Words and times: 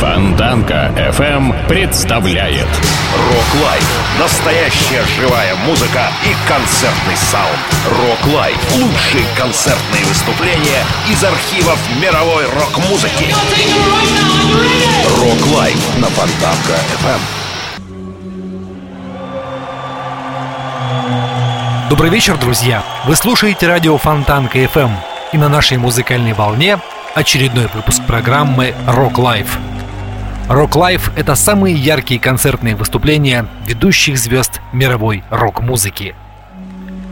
Фонтанка 0.00 0.92
FM 0.96 1.68
представляет 1.68 2.66
Rock 2.66 3.64
Live. 3.64 4.18
Настоящая 4.18 5.04
живая 5.04 5.54
музыка 5.66 6.10
и 6.24 6.34
концертный 6.48 7.16
саунд. 7.16 7.58
Rock 7.90 8.34
Live. 8.34 8.56
Лучшие 8.76 9.24
концертные 9.36 10.04
выступления 10.06 10.84
из 11.08 11.22
архивов 11.22 11.78
мировой 12.02 12.44
рок-музыки. 12.46 13.32
Rock 15.20 15.56
Live 15.56 15.98
на 15.98 16.08
Фонтанка 16.08 16.74
FM. 17.02 17.20
Добрый 21.88 22.10
вечер, 22.10 22.36
друзья! 22.36 22.82
Вы 23.06 23.14
слушаете 23.14 23.68
радио 23.68 23.96
Фонтанка 23.98 24.58
FM 24.58 24.90
и 25.32 25.38
на 25.38 25.48
нашей 25.48 25.78
музыкальной 25.78 26.32
волне 26.32 26.78
очередной 27.14 27.68
выпуск 27.68 28.02
программы 28.06 28.74
Rock 28.86 29.14
Life. 29.14 29.73
Life— 30.48 31.10
это 31.16 31.34
самые 31.36 31.74
яркие 31.74 32.20
концертные 32.20 32.76
выступления 32.76 33.46
ведущих 33.66 34.18
звезд 34.18 34.60
мировой 34.72 35.24
рок-музыки. 35.30 36.14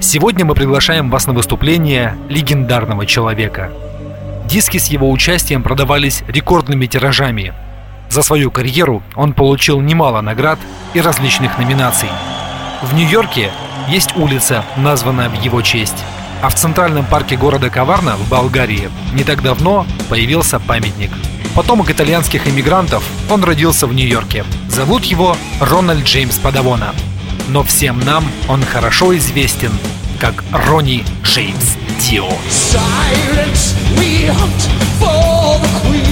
Сегодня 0.01 0.45
мы 0.45 0.55
приглашаем 0.55 1.11
вас 1.11 1.27
на 1.27 1.33
выступление 1.33 2.15
легендарного 2.29 3.07
человека. 3.07 3.71
Диски 4.47 4.77
с 4.77 4.89
его 4.89 5.11
участием 5.11 5.63
продавались 5.63 6.25
рекордными 6.29 6.85
тиражами. 6.87 7.55
За 8.11 8.23
свою 8.23 8.51
карьеру 8.51 9.03
он 9.15 9.33
получил 9.33 9.81
немало 9.81 10.21
наград 10.21 10.59
и 10.93 11.01
различных 11.01 11.59
номинаций. 11.59 12.11
В 12.83 12.93
Нью-Йорке 12.95 13.51
есть 13.89 14.15
улица, 14.17 14.63
названная 14.77 15.31
в 15.31 15.41
его 15.43 15.63
честь. 15.63 16.05
А 16.43 16.51
в 16.51 16.55
центральном 16.55 17.07
парке 17.07 17.37
города 17.37 17.71
Каварна 17.71 18.17
в 18.17 18.29
Болгарии 18.29 18.91
не 19.15 19.25
так 19.25 19.43
давно 19.43 19.87
появился 20.11 20.61
памятник. 20.61 21.11
Потомок 21.55 21.91
итальянских 21.91 22.49
иммигрантов, 22.49 23.05
он 23.29 23.45
родился 23.45 23.87
в 23.87 23.93
Нью-Йорке. 23.93 24.45
Зовут 24.69 25.05
его 25.05 25.37
Рональд 25.61 26.05
Джеймс 26.05 26.39
Падавона. 26.39 26.95
Но 27.49 27.63
всем 27.63 28.01
нам 28.01 28.25
он 28.49 28.65
хорошо 28.65 29.15
известен 29.19 29.73
как 30.19 30.43
Ронни 30.51 31.05
Джеймс 31.25 31.77
Дио. 32.01 32.29
Silence, 32.49 33.75
we 33.99 34.27
hunt 34.29 34.63
for 34.99 35.61
the 35.61 35.69
queen. 35.83 36.12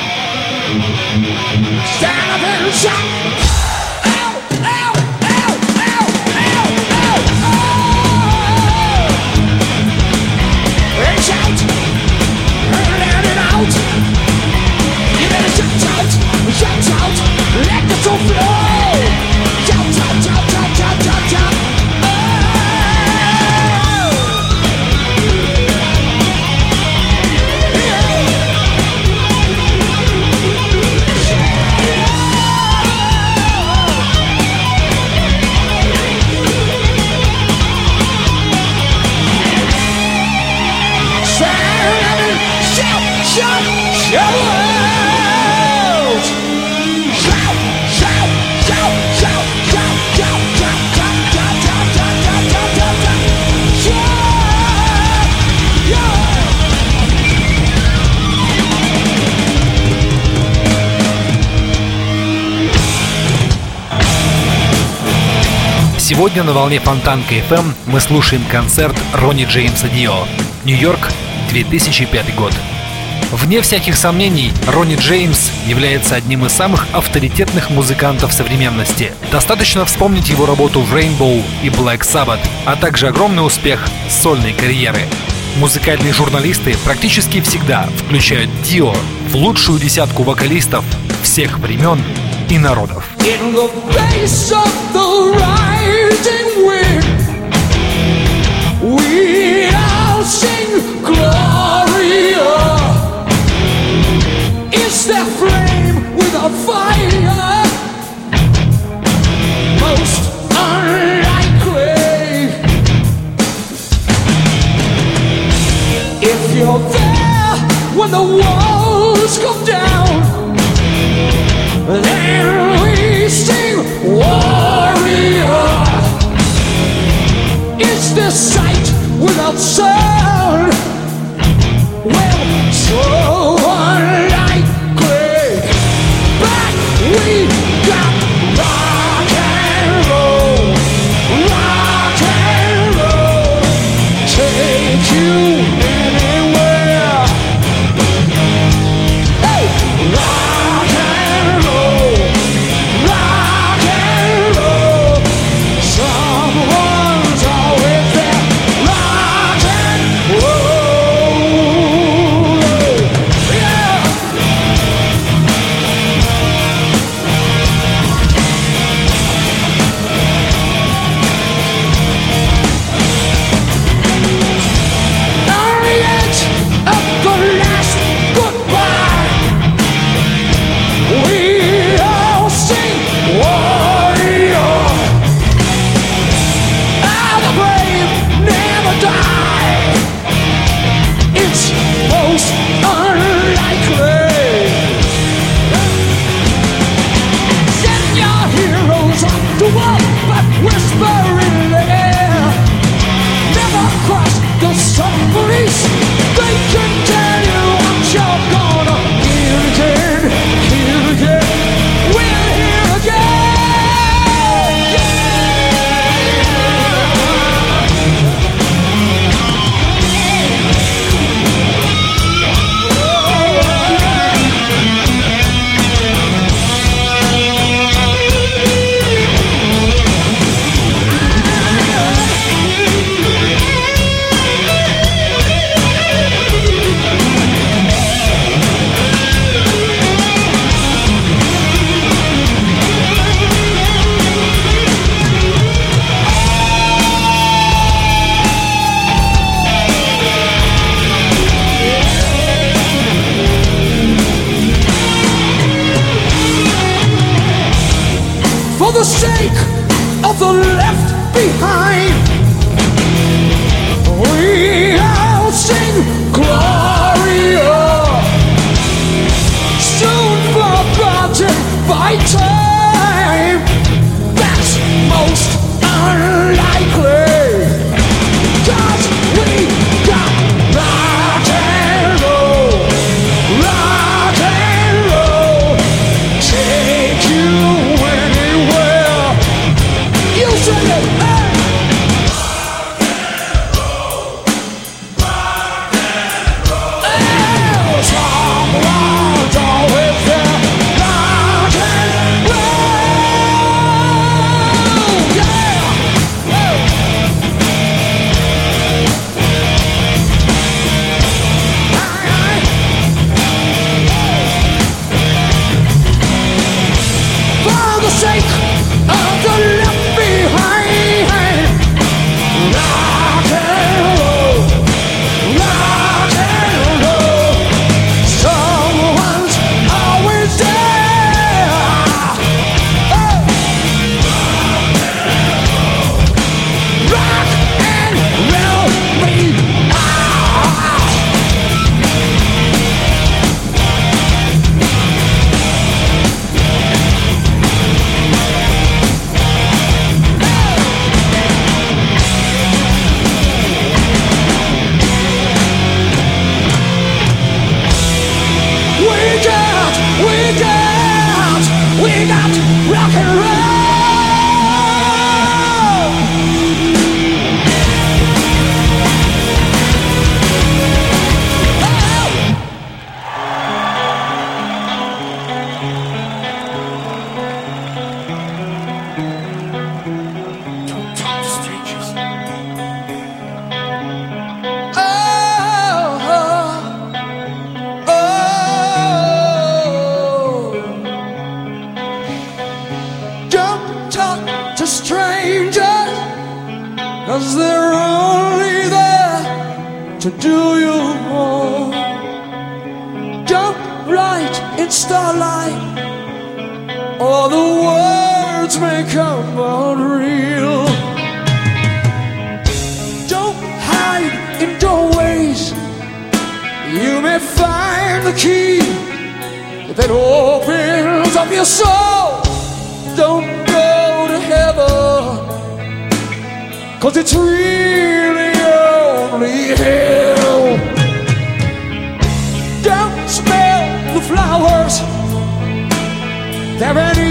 Stand 1.11 2.31
up 2.31 2.41
and 2.41 2.73
shout. 2.73 3.70
Сегодня 66.11 66.43
на 66.43 66.51
волне 66.51 66.81
Фонтанка 66.81 67.35
FM 67.35 67.73
мы 67.85 68.01
слушаем 68.01 68.43
концерт 68.51 68.93
Ронни 69.13 69.45
Джеймса 69.45 69.87
Дио. 69.87 70.25
Нью-Йорк, 70.65 71.07
2005 71.51 72.35
год. 72.35 72.53
Вне 73.31 73.61
всяких 73.61 73.95
сомнений, 73.95 74.51
Ронни 74.67 74.97
Джеймс 74.97 75.49
является 75.65 76.15
одним 76.15 76.45
из 76.45 76.51
самых 76.51 76.85
авторитетных 76.91 77.69
музыкантов 77.69 78.33
современности. 78.33 79.13
Достаточно 79.31 79.85
вспомнить 79.85 80.27
его 80.27 80.45
работу 80.45 80.81
в 80.81 80.93
Rainbow 80.93 81.41
и 81.63 81.69
Black 81.69 82.01
Sabbath, 82.01 82.45
а 82.65 82.75
также 82.75 83.07
огромный 83.07 83.45
успех 83.45 83.87
сольной 84.09 84.51
карьеры. 84.51 85.03
Музыкальные 85.59 86.11
журналисты 86.11 86.75
практически 86.83 87.39
всегда 87.39 87.87
включают 88.05 88.49
Дио 88.63 88.93
в 89.29 89.37
лучшую 89.37 89.79
десятку 89.79 90.23
вокалистов 90.23 90.83
всех 91.23 91.57
времен 91.59 92.03
и 92.49 92.57
народов. 92.57 93.10
In 93.23 93.53
the 93.53 93.67
face 93.93 94.51
of 94.51 94.93
the 94.93 95.09
rising 95.39 96.65
wind, 96.65 97.21
we 98.81 99.69
all 99.69 100.23
sing 100.23 100.81
Gloria. 101.03 102.51
Is 104.73 105.05
there 105.05 105.25
flame 105.37 106.15
with 106.15 106.33
a 106.33 106.49
fire? 106.65 107.63
Most 109.79 110.23
unlikely. 110.49 111.93
If 116.23 116.41
you're 116.57 116.83
there 116.89 117.55
when 117.95 118.09
the 118.09 118.23
walls 118.41 119.37
come 119.37 119.63
down. 119.63 119.91
This 128.13 128.53
sight 128.53 128.91
without 129.21 129.57
sound? 129.57 130.00
Cause 427.01 427.17
it's 427.17 427.33
really 427.33 428.53
only 428.61 429.75
hell. 429.75 430.77
Don't 432.83 433.27
smell 433.27 434.13
the 434.13 434.21
flowers. 434.21 434.99
There 436.79 436.95
any 436.95 437.30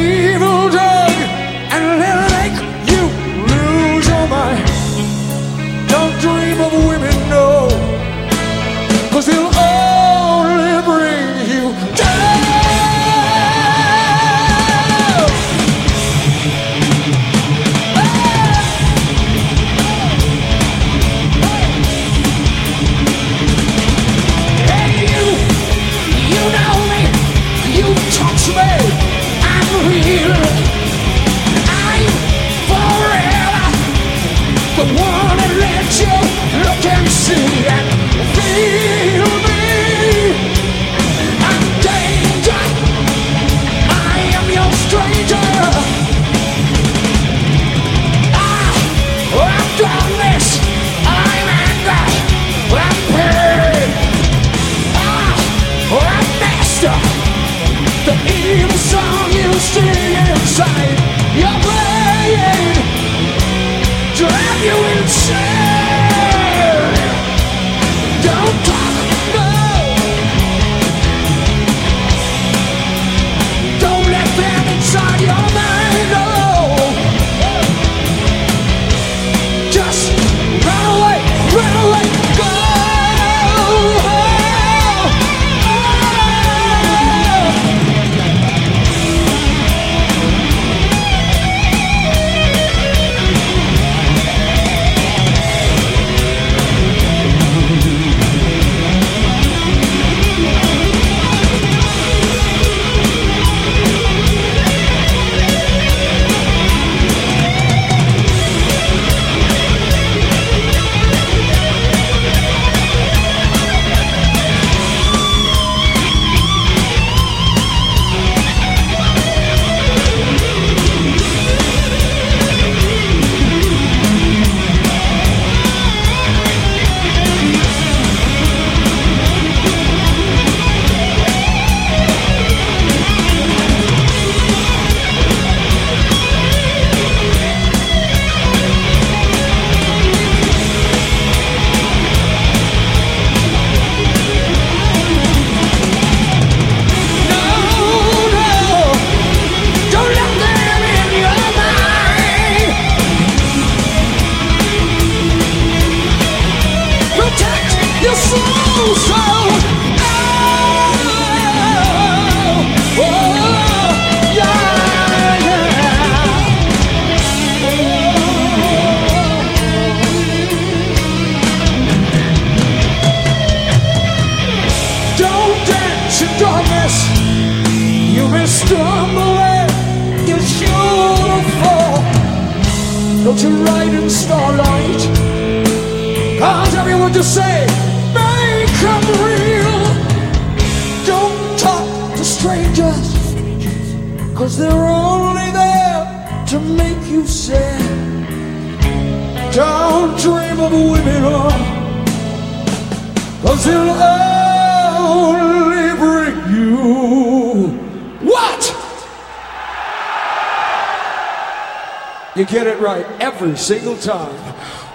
You 212.36 212.44
get 212.46 212.68
it 212.68 212.78
right 212.78 213.04
every 213.20 213.56
single 213.56 213.96
time. 213.96 214.89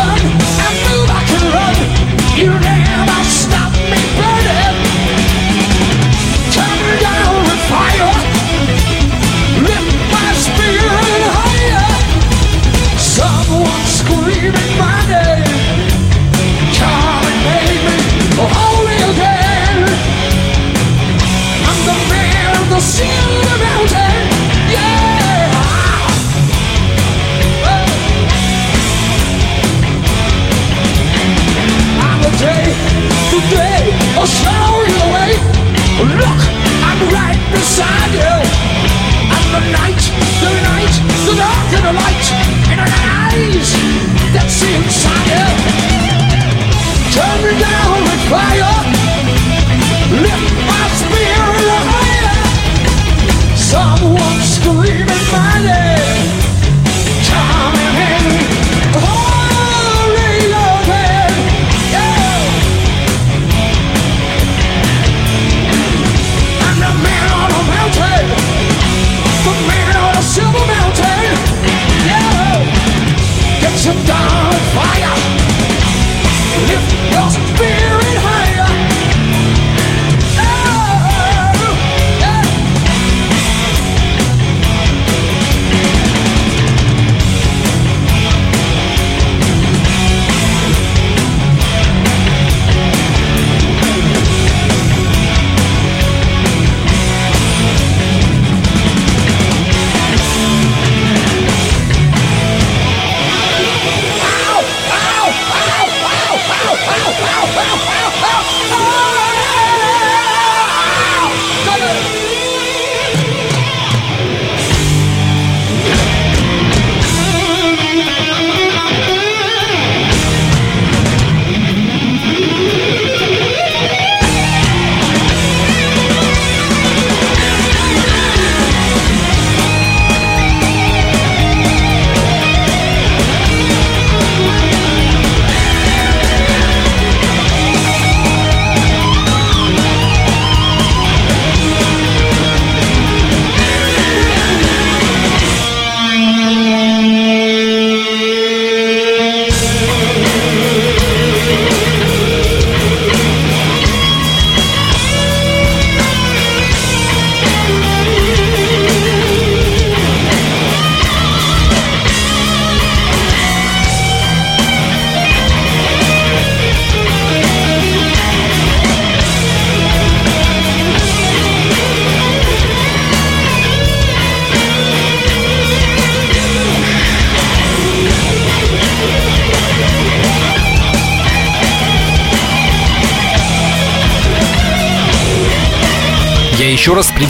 sun 0.00 0.18
I 0.66 0.72
knew 0.82 1.02
I 1.08 1.20
could 1.28 1.44
run. 1.54 1.89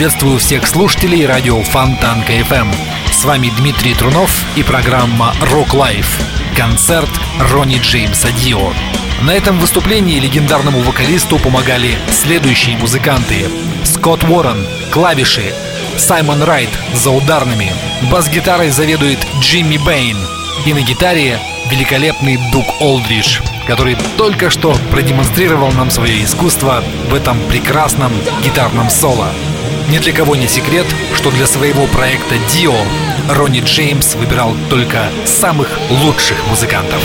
приветствую 0.01 0.39
всех 0.39 0.67
слушателей 0.67 1.27
радио 1.27 1.63
Фонтанка 1.63 2.23
FM. 2.23 2.73
С 3.13 3.23
вами 3.27 3.53
Дмитрий 3.59 3.93
Трунов 3.93 4.31
и 4.57 4.63
программа 4.63 5.35
Rock 5.43 5.73
Live.— 5.73 6.07
концерт 6.57 7.11
Ронни 7.39 7.77
Джеймса 7.77 8.31
Дио. 8.31 8.73
На 9.21 9.33
этом 9.35 9.59
выступлении 9.59 10.19
легендарному 10.19 10.81
вокалисту 10.81 11.39
помогали 11.39 11.99
следующие 12.13 12.79
музыканты. 12.79 13.45
Скотт 13.85 14.25
Уоррен— 14.25 14.67
клавиши, 14.91 15.53
Саймон 15.99 16.45
Райт— 16.45 16.71
за 16.95 17.11
ударными, 17.11 17.71
бас-гитарой 18.11 18.71
заведует 18.71 19.19
Джимми 19.41 19.77
Бэйн, 19.77 20.17
и 20.65 20.73
на 20.73 20.81
гитаре 20.81 21.39
великолепный 21.71 22.39
Даг 22.51 22.65
Олдрич, 22.81 23.41
который 23.67 23.99
только 24.17 24.49
что 24.49 24.75
продемонстрировал 24.91 25.73
нам 25.73 25.91
свое 25.91 26.25
искусство 26.25 26.83
в 27.11 27.15
этом 27.15 27.39
прекрасном 27.51 28.13
гитарном 28.43 28.89
соло. 28.89 29.29
Ни 29.91 29.99
для 29.99 30.13
кого 30.13 30.37
не 30.37 30.47
секрет, 30.47 30.87
что 31.17 31.33
для 31.33 31.47
своего 31.47 31.89
проекта 31.89 32.37
Dio 32.55 32.77
Ронни 33.29 33.61
Джеймс 33.61 34.15
выбирал 34.15 34.55
только 34.69 35.11
самых 35.25 35.69
лучших 35.91 36.47
музыкантов. 36.47 37.03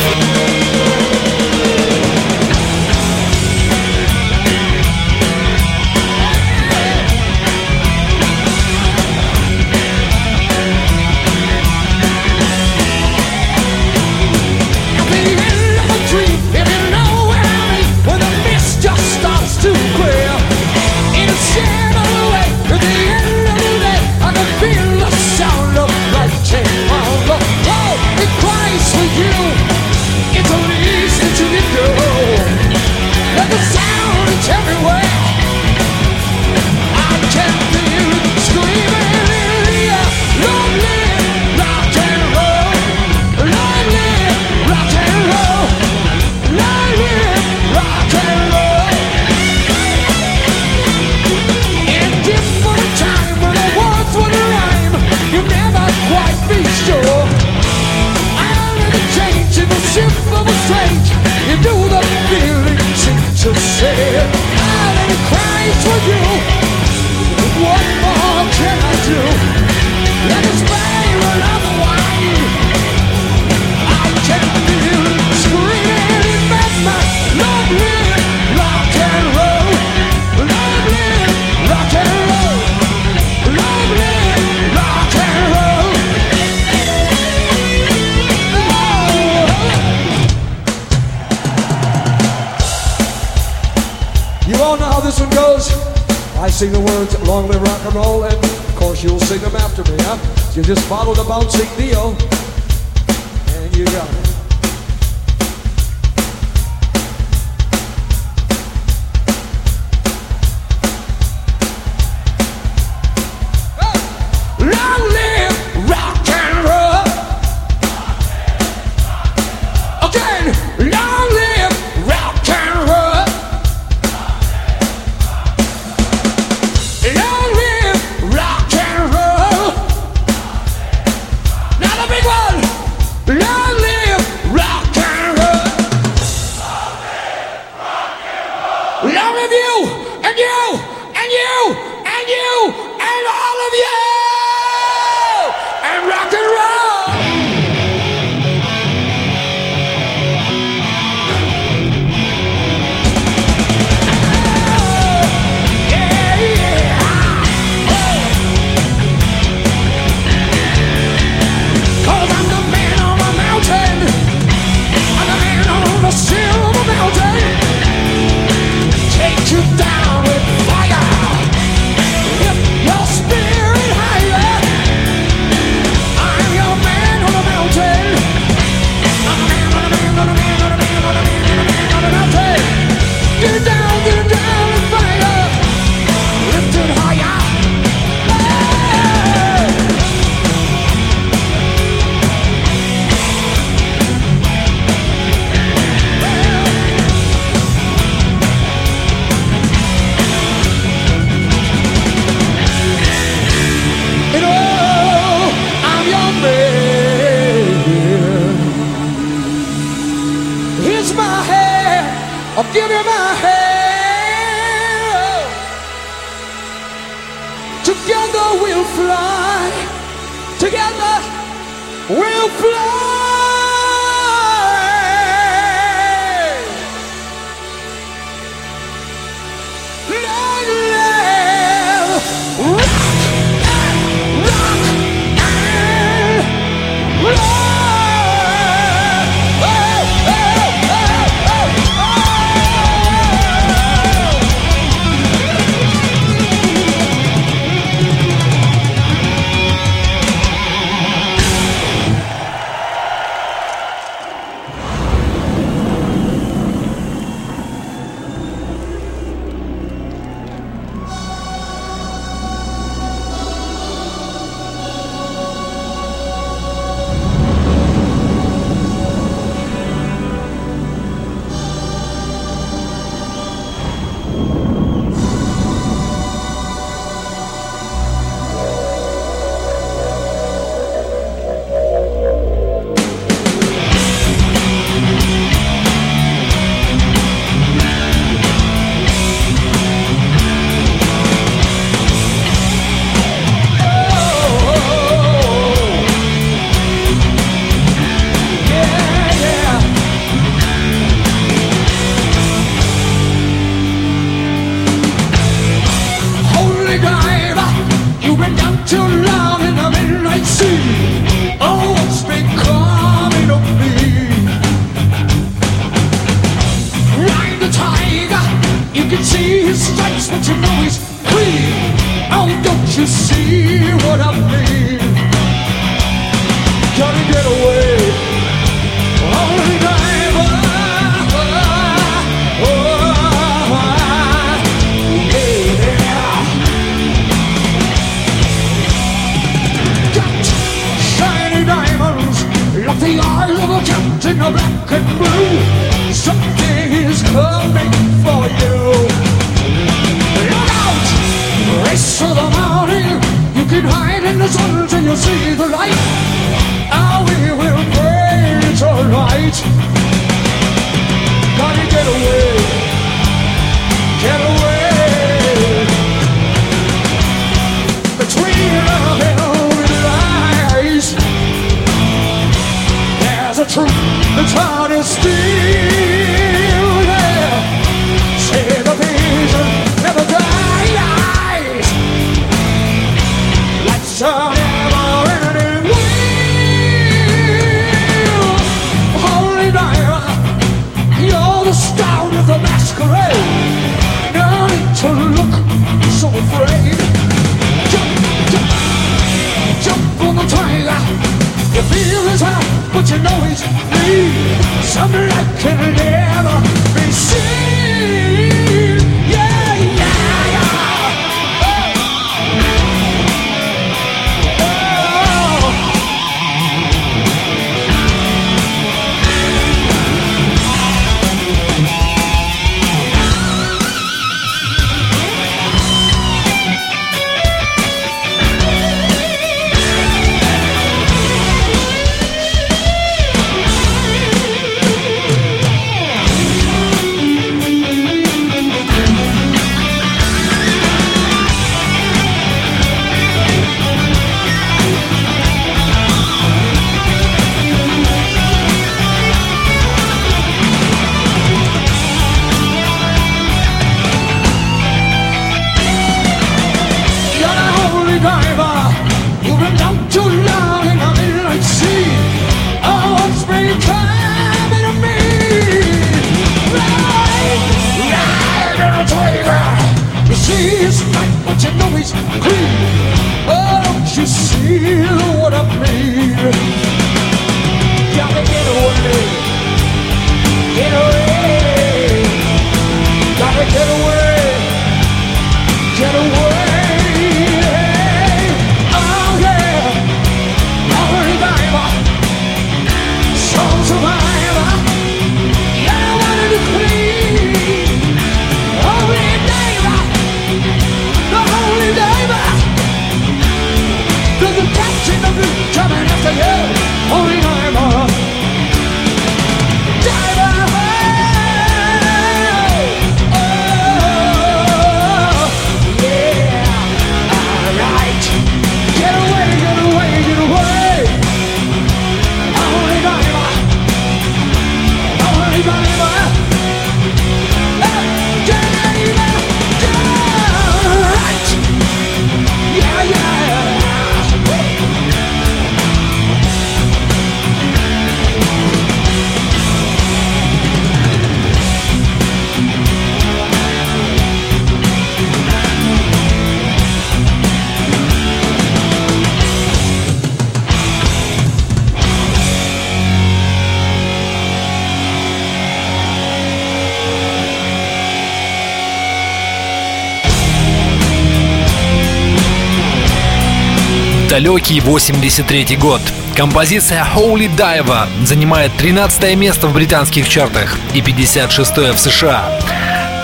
Далекий 564.46 564.80
83 564.80 565.76
год. 565.78 566.02
Композиция 566.36 567.04
Holy 567.16 567.50
Diver 567.58 568.06
занимает 568.28 568.72
13 568.78 569.36
место 569.36 569.68
в 569.68 569.74
британских 569.74 570.30
чартах 570.30 570.78
и 570.94 571.02
56 571.02 571.78
в 571.78 571.98
США. 571.98 572.62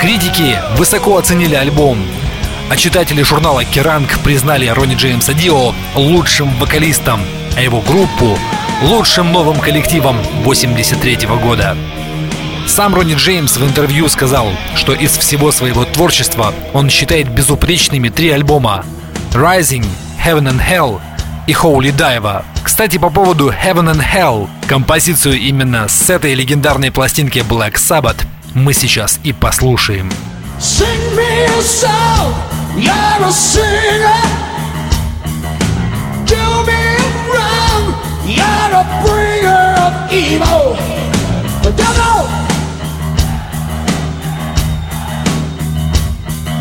Критики 0.01 0.57
высоко 0.77 1.19
оценили 1.19 1.53
альбом, 1.53 1.99
а 2.71 2.75
читатели 2.75 3.21
журнала 3.21 3.63
Kerrang 3.63 4.09
признали 4.23 4.65
Ронни 4.65 4.95
Джеймса 4.95 5.33
Дио 5.33 5.75
лучшим 5.93 6.49
вокалистом, 6.55 7.21
а 7.55 7.61
его 7.61 7.81
группу 7.81 8.35
лучшим 8.81 9.31
новым 9.31 9.59
коллективом 9.59 10.17
83 10.43 11.27
года. 11.39 11.77
Сам 12.65 12.95
Ронни 12.95 13.13
Джеймс 13.13 13.57
в 13.57 13.63
интервью 13.63 14.09
сказал, 14.09 14.51
что 14.73 14.93
из 14.93 15.15
всего 15.15 15.51
своего 15.51 15.85
творчества 15.85 16.51
он 16.73 16.89
считает 16.89 17.29
безупречными 17.29 18.09
три 18.09 18.31
альбома 18.31 18.83
Rising, 19.33 19.85
Heaven 20.25 20.47
and 20.47 20.59
Hell 20.59 20.99
и 21.47 21.53
Holy 21.53 21.95
Diver. 21.95 22.43
Кстати, 22.63 22.97
по 22.97 23.09
поводу 23.09 23.49
Heaven 23.49 23.93
and 23.93 24.01
Hell, 24.01 24.49
композицию 24.67 25.39
именно 25.39 25.87
с 25.87 26.09
этой 26.09 26.33
легендарной 26.33 26.91
пластинки 26.91 27.39
Black 27.39 27.73
Sabbath 27.73 28.25
мы 28.53 28.73
сейчас 28.73 29.19
и 29.23 29.33
послушаем. 29.33 30.11
Sing 30.59 31.15
me 31.15 31.45
a 31.45 31.61
song, 31.61 32.33
you're 32.77 33.25
a 33.25 33.31
singer. 33.31 34.21
Do 36.27 36.63
me 36.67 36.97
wrong, 37.33 37.95
you're 38.27 38.73
a 38.73 38.85
bringer 39.01 39.73
of 39.79 40.11
evil. 40.11 40.77
The 41.63 41.71
devil. 41.71 42.27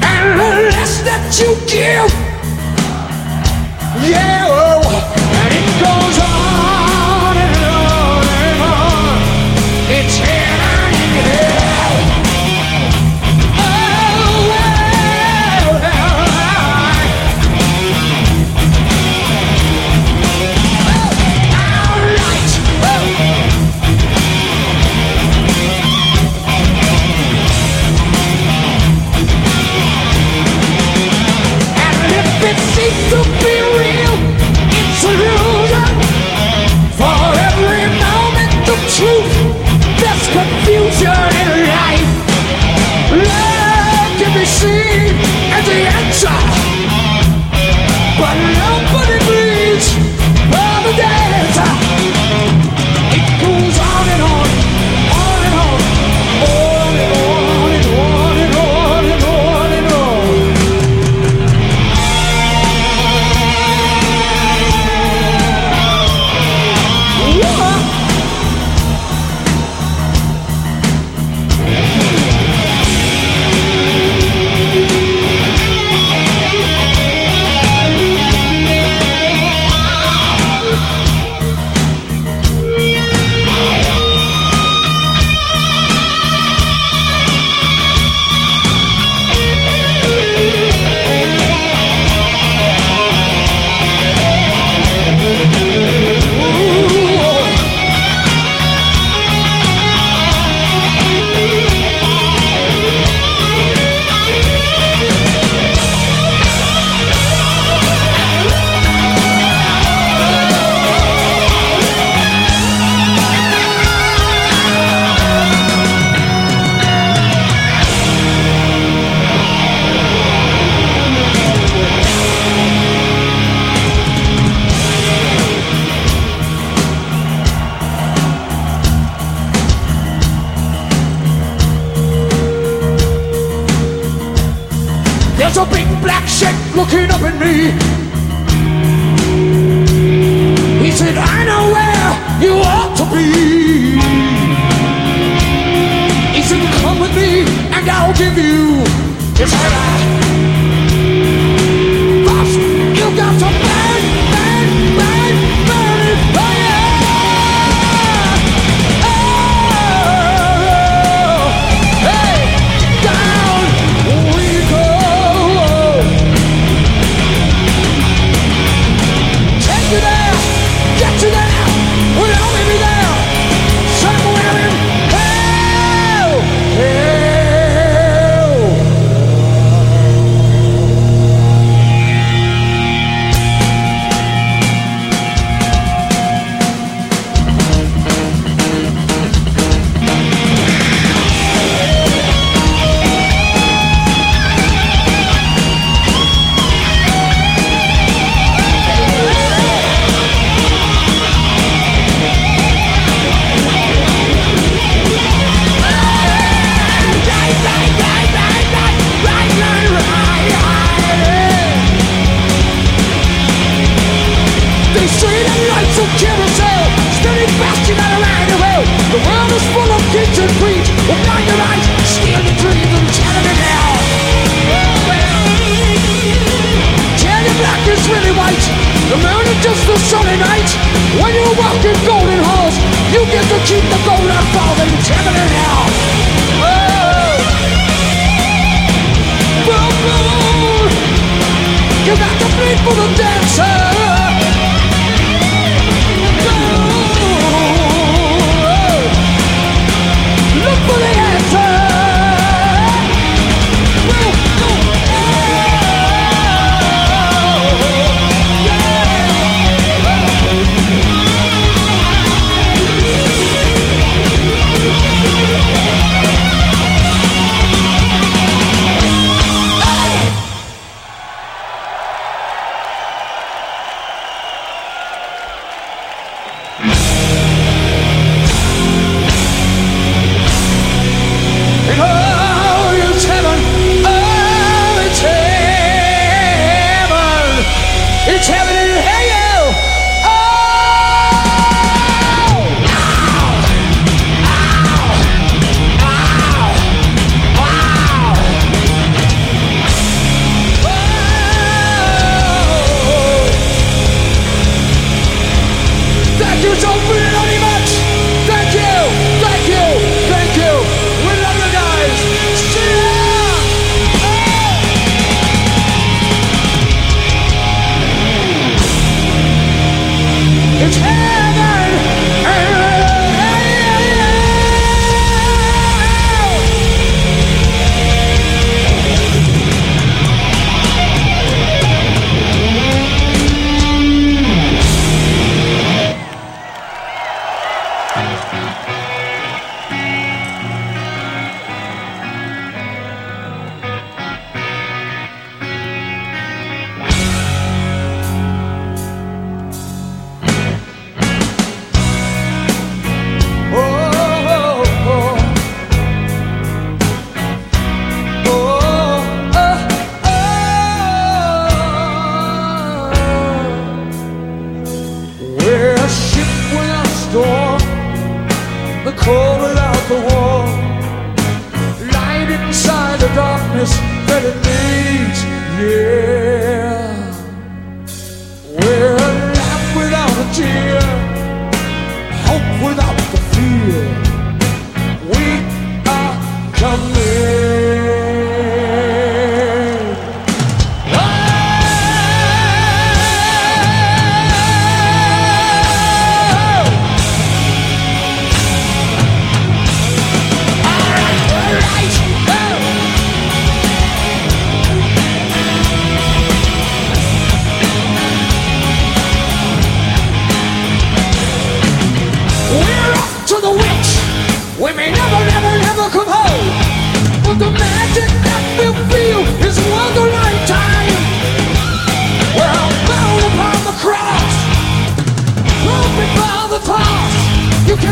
And 0.02 0.40
the 0.40 0.70
less 0.70 1.02
that 1.02 1.38
you 1.38 1.56
give, 1.66 2.29
yeah, 4.10 4.46
oh, 4.48 4.82
and 5.42 5.54
it 5.54 5.66
goes 5.82 6.18
on 6.18 6.49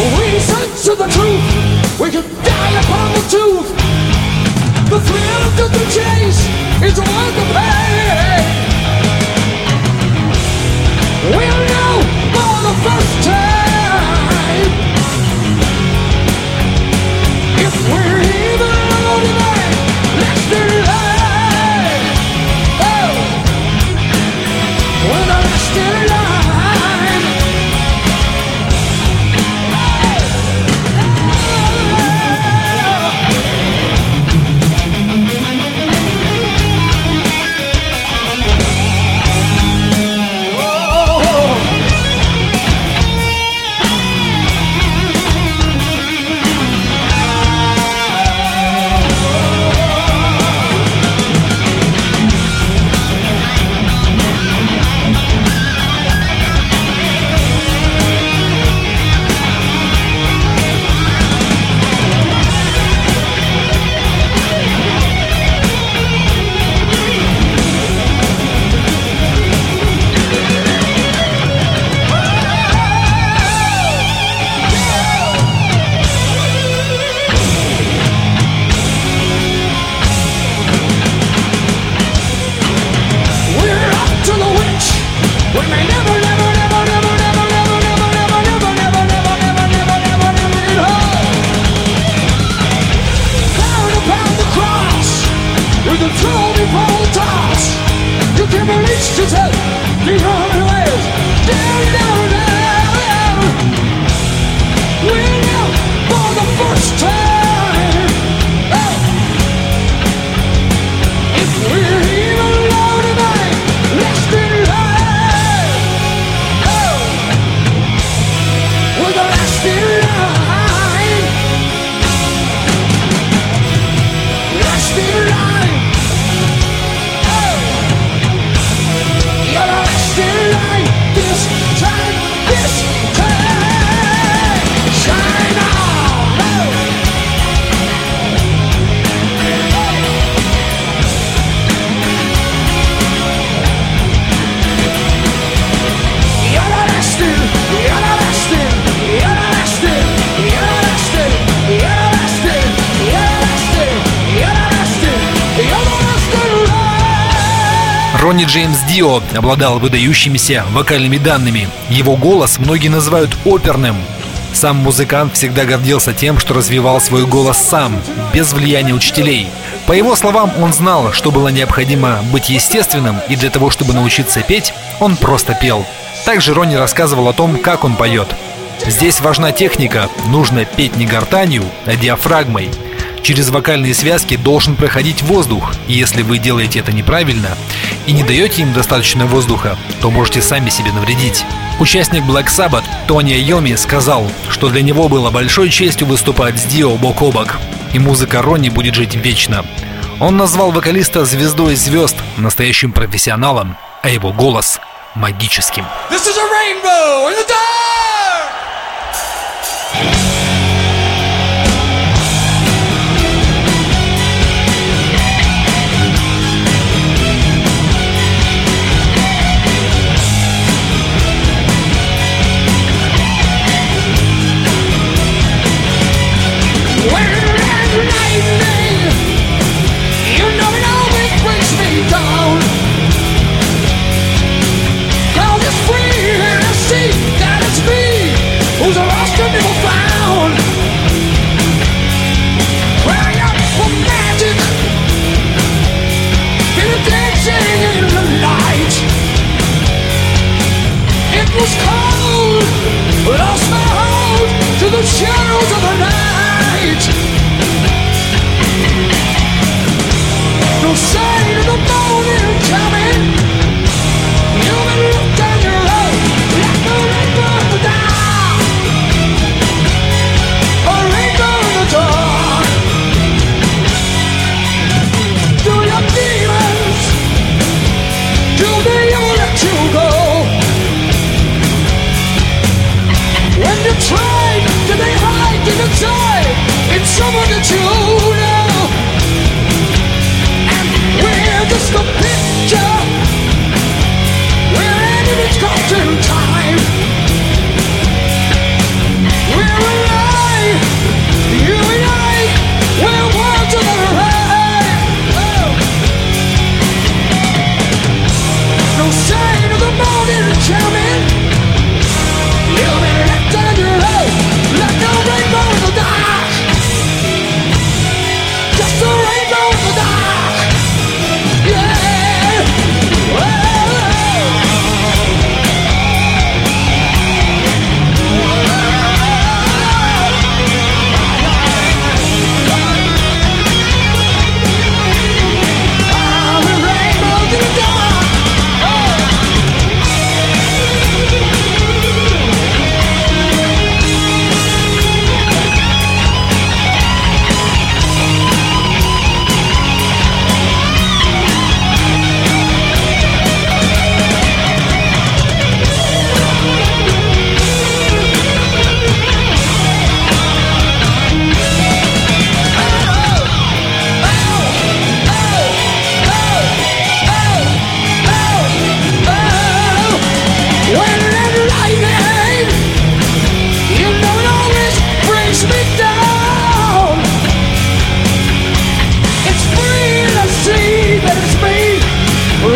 We 0.03 0.41
sense 0.41 0.85
to 0.87 0.97
the 0.97 1.07
truth, 1.07 2.01
we 2.01 2.11
can 2.11 2.25
die 2.43 2.81
upon 2.81 3.13
the 3.15 3.23
tooth. 3.31 3.69
The 4.91 4.99
thrill 4.99 5.43
of 5.47 5.57
the 5.57 5.85
chase 5.95 6.43
is 6.83 6.99
worth 6.99 7.37
the 7.37 7.47
pain. 7.55 8.32
Ронни 158.23 158.45
Джеймс 158.45 158.79
Дио 158.85 159.21
обладал 159.35 159.81
выдающимися 159.81 160.65
вокальными 160.71 161.19
данными. 161.19 161.69
Его 161.89 162.17
голос 162.17 162.61
многие 162.61 162.87
называют 162.87 163.37
оперным. 163.45 163.97
Сам 164.53 164.77
музыкант 164.77 165.35
всегда 165.35 165.65
гордился 165.65 166.13
тем, 166.13 166.39
что 166.39 166.55
развивал 166.55 167.01
свой 167.01 167.27
голос 167.27 167.59
сам, 167.59 168.01
без 168.33 168.53
влияния 168.53 168.95
учителей. 168.95 169.49
По 169.89 169.93
его 169.93 170.15
словам, 170.15 170.53
он 170.63 170.73
знал, 170.73 171.13
что 171.13 171.33
было 171.33 171.49
необходимо 171.49 172.21
быть 172.31 172.49
естественным, 172.49 173.19
и 173.29 173.35
для 173.35 173.51
того, 173.51 173.71
чтобы 173.71 173.93
научиться 173.93 174.41
петь, 174.43 174.73
он 175.01 175.17
просто 175.17 175.55
пел. 175.61 175.85
Также 176.25 176.55
Ронни 176.55 176.77
рассказывал 176.77 177.27
о 177.27 177.33
том, 177.33 177.59
как 177.59 177.83
он 177.83 177.97
поет. 177.97 178.29
Здесь 178.87 179.21
важна 179.21 179.51
техника, 179.51 180.09
нужно 180.29 180.65
петь 180.65 180.97
не 180.97 181.07
гортанью, 181.07 181.65
а 181.87 181.97
диафрагмой. 181.97 182.71
Через 183.23 183.51
вокальные 183.51 183.95
связки 183.95 184.37
должен 184.37 184.77
проходить 184.77 185.23
воздух, 185.23 185.75
и 185.89 185.95
если 185.95 186.23
вы 186.23 186.39
делаете 186.39 186.79
это 186.79 186.93
неправильно 186.93 187.57
и 188.07 188.13
не 188.13 188.23
даете 188.23 188.63
им 188.63 188.73
достаточно 188.73 189.27
воздуха, 189.27 189.77
то 190.01 190.11
можете 190.11 190.43
сами 190.43 190.71
себе 190.71 190.93
навредить. 190.93 191.45
Участник 191.81 192.23
Black 192.25 192.47
Sabbath 192.47 192.85
Тони 193.07 193.33
Йоми 193.33 193.75
сказал, 193.75 194.31
что 194.51 194.69
для 194.69 194.83
него 194.83 195.09
было 195.09 195.31
большой 195.31 195.71
честью 195.71 196.07
выступать 196.07 196.59
с 196.59 196.65
Дио 196.65 196.97
бок 196.97 197.23
о 197.23 197.31
бок, 197.31 197.59
и 197.93 197.99
музыка 197.99 198.43
Ронни 198.43 198.69
будет 198.69 198.95
жить 198.95 199.15
вечно. 199.15 199.65
Он 200.21 200.37
назвал 200.37 200.71
вокалиста 200.71 201.25
звездой 201.25 201.75
звезд, 201.75 202.17
настоящим 202.37 202.93
профессионалом, 202.93 203.77
а 204.03 204.09
его 204.09 204.33
голос– 204.33 204.79
магическим. 205.15 205.85
This 206.11 206.27
is 206.27 206.37
a 206.37 206.47
rainbow 206.51 207.29
in 207.29 207.37
the 207.37 207.49
dark! 207.49 207.92
Was 251.63 251.77
cold, 251.85 252.65
lost 253.39 253.71
my 253.71 253.85
hold 253.95 254.49
to 254.81 254.91
the 254.97 255.03
shadows 255.03 255.73
of 255.77 255.83
the 255.83 255.99
night 255.99 256.32
cage. 256.83 257.07
Don't 260.83 260.97
say 260.97 261.55
the 261.69 261.77
morning. 261.89 262.52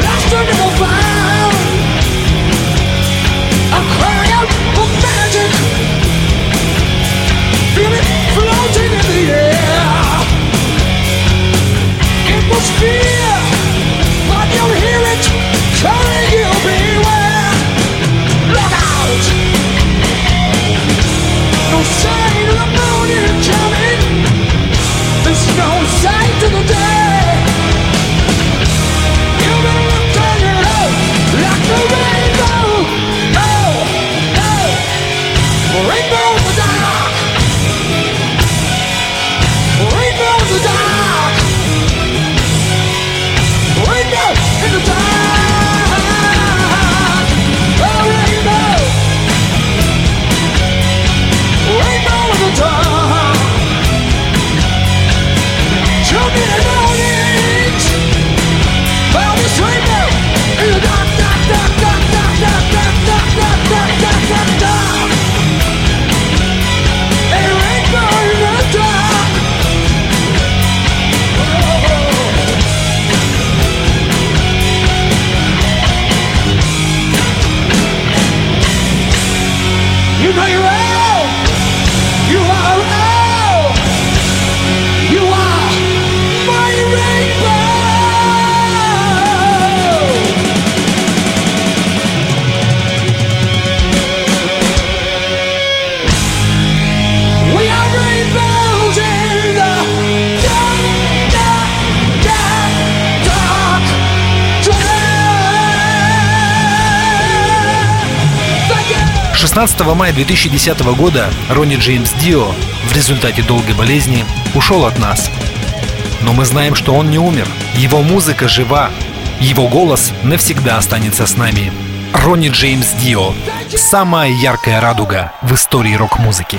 I 0.09 0.19
should 0.19 0.47
have 0.55 0.96
мая 109.95 110.13
2010 110.13 110.81
года 110.97 111.31
Ронни 111.49 111.77
Джеймс 111.77 112.13
Дио 112.15 112.47
в 112.87 112.93
результате 112.95 113.43
долгой 113.43 113.75
болезни 113.75 114.25
ушел 114.55 114.85
от 114.85 114.99
нас. 114.99 115.31
Но 116.23 116.33
мы 116.33 116.45
знаем, 116.45 116.75
что 116.75 116.95
он 116.95 117.11
не 117.11 117.19
умер. 117.19 117.47
Его 117.75 118.03
музыка 118.03 118.49
жива. 118.49 118.91
Его 119.41 119.69
голос 119.69 120.13
навсегда 120.23 120.79
останется 120.79 121.27
с 121.27 121.37
нами. 121.37 121.73
Ронни 122.13 122.49
Джеймс 122.49 122.93
Дио. 122.93 123.33
Самая 123.77 124.31
яркая 124.31 124.81
радуга 124.81 125.33
в 125.43 125.55
истории 125.55 125.95
рок-музыки. 125.95 126.59